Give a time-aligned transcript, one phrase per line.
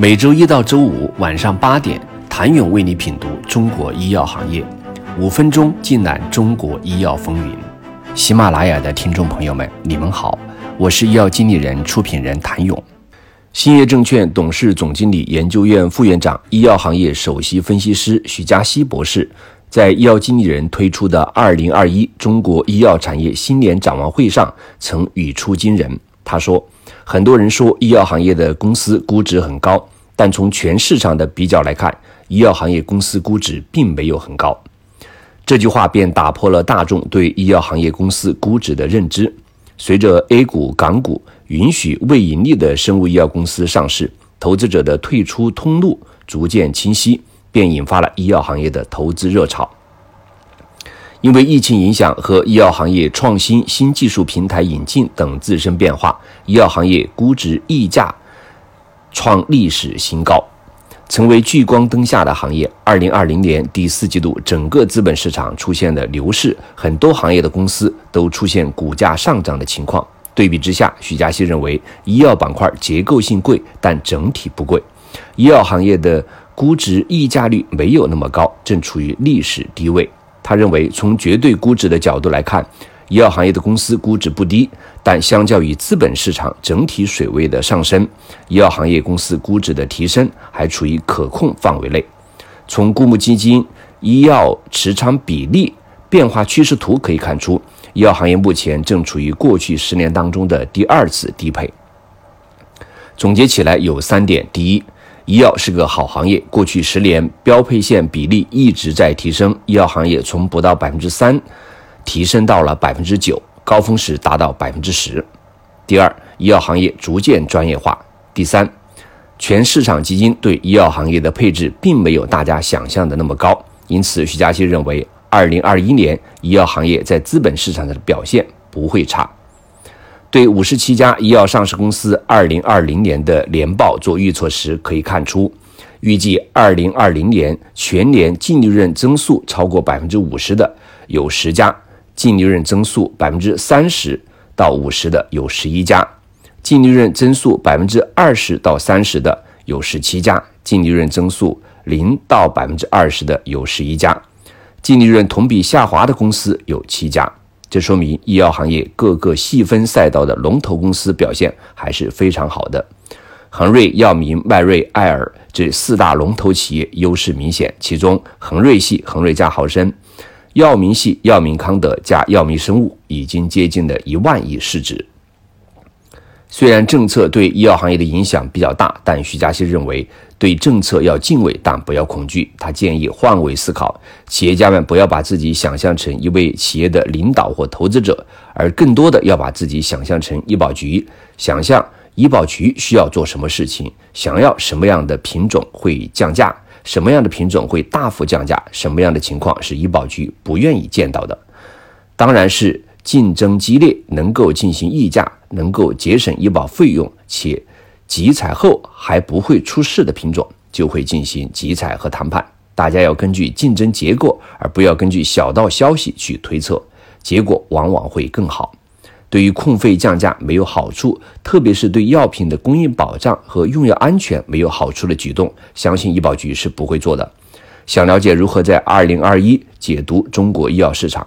[0.00, 2.00] 每周一到周五晚上八点，
[2.30, 4.64] 谭勇为你品读中国医药行业，
[5.18, 7.52] 五分钟尽览中国医药风云。
[8.14, 10.38] 喜马拉雅的听众朋友们，你们好，
[10.76, 12.80] 我是医药经理人、出品人谭勇。
[13.52, 19.28] 兴业证券董事总经理研究院副院长、医药行业首席分析师徐嘉熙博士，
[19.68, 25.98] 在医药经理人推出的二零二一中国医药产业新年展望会上，曾语出惊人。
[26.28, 26.62] 他说。
[27.04, 29.82] 很多人说医药行业的公司估值很高，
[30.14, 31.90] 但从全市场的比较来看，
[32.28, 34.54] 医药行业公司估值并没有很高。
[35.46, 39.34] 这句话便打破了大众对医药行业公司估值的认知。
[39.78, 49.66] 随着 A 股、港股允许未盈利的生物医药公司上市，投资者的退出通路逐渐清晰，便引发了医药行业的投资热潮。
[51.20, 58.14] 因为疫情影响和医药行业创新、新技术平台引进等自身变化，医药行业估值溢价
[59.10, 60.40] 创历史新高，
[61.08, 62.70] 成为聚光灯下的行业。
[62.84, 70.06] 二零二零年第四季度，整个资本市场出现了牛市，很多行业的公司都出现股价上涨的情况。
[70.36, 74.80] 对比之下，徐佳熙认为，医药板块结构性贵，但整体不贵，
[75.34, 80.08] 医药行业的估值溢价率没有那么高，正处于历史低位。
[80.48, 82.66] 他认为，从绝对估值的角度来看，
[83.08, 84.66] 医药行业的公司估值不低，
[85.02, 88.08] 但相较于资本市场整体水位的上升，
[88.48, 92.02] 医药行业公司估值的提升还处于可控范围内。
[92.66, 93.62] 从公募基金
[94.00, 95.74] 医药持仓比例
[96.08, 97.60] 变化趋势图可以看出，
[97.92, 101.70] 医药行业目前正处于过去十年当中的第二次低配。
[103.18, 104.82] 总结起来有三点：第一，
[105.28, 111.38] 医药是个好行业，过去十年标配线比例一直在提升，医药行业从不到百分之三
[112.02, 115.22] 提升到了百分之九，高峰时达到百分之十。
[115.86, 117.98] 第二，医药行业逐渐专业化。
[118.32, 118.66] 第三，
[119.38, 129.30] 全市场基金对医药行业的配置并没有大家想象的那么高，因此徐佳熙认为，二零二一年医药行业在资本市场的表现不会差。
[130.30, 135.50] 对五十七家医药上市公司二零二零年的年报做预测时，可以看出，
[136.00, 141.74] 预计二零二零年全年净利润增速超过百分之五十的有十家，
[142.14, 144.20] 净利润增速百分之三十
[144.54, 146.06] 到五十的有十一家，
[146.62, 154.20] 净利润增速百分之二十到三十的有十七家，净利润增速零到百分之二十的有十一家，
[154.82, 157.32] 净利润同比下滑的公司有七家。
[157.70, 162.84] 这说明医药行业各个细分赛道的龙头公司表现还是非常好的。
[163.50, 169.92] 恒瑞、药明、迈瑞、爱尔这四大龙头企业优势明显，其中恒瑞系恒瑞加豪生，
[170.52, 175.04] 药明系药明康德加药明生物已经接近了一万亿市值。
[176.50, 180.06] 虽然政策对医药行业的影响比较大，但徐嘉熙认为，
[180.38, 182.50] 对政策要敬畏，但不要恐惧。
[182.58, 191.06] 他建议换位思考，企业家们不要把自己想象成一位企业的领导或投资者，而更多的要把自己想象成医保局，
[191.36, 201.38] 想象医保局需要做什么事情，想要什么样的品种会降价，什么样的品种会大幅降价，什么样的情况是医保局不愿意见到的，
[202.16, 202.82] 当然是。
[203.08, 207.58] 竞争激烈，能够进行议价，能够节省医保费用，且
[208.06, 212.44] 集采后还不会出事的品种，就会进行集采和谈判。
[212.74, 216.78] 大家要根据竞争结果，而不要根据小道消息去推测，
[217.22, 218.74] 结果往往会更好。
[219.30, 227.32] 对于控费降价没有好处，特别是对药品的供应保障和用药安全没有好处的举动，相信医保局是不会做的。
[227.86, 231.26] 想了解如何在二零二一解读中国医药市场？